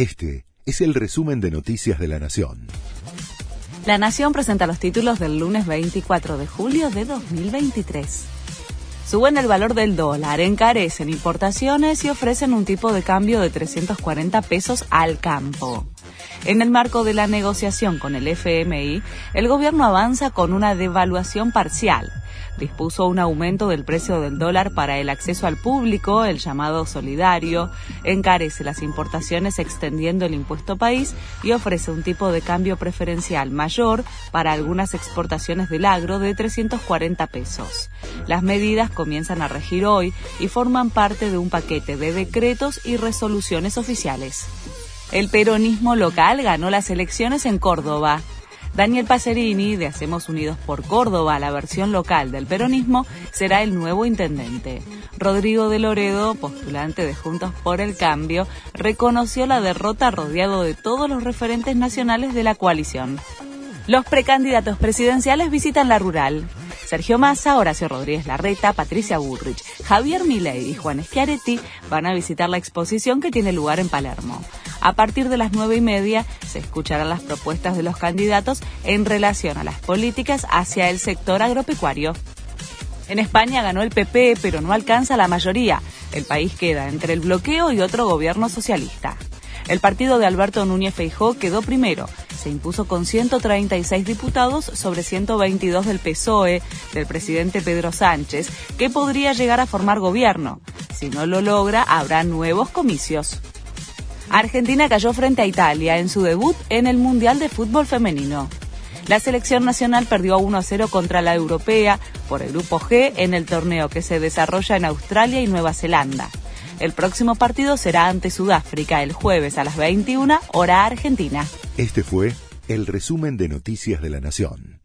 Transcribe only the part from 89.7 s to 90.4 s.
partido de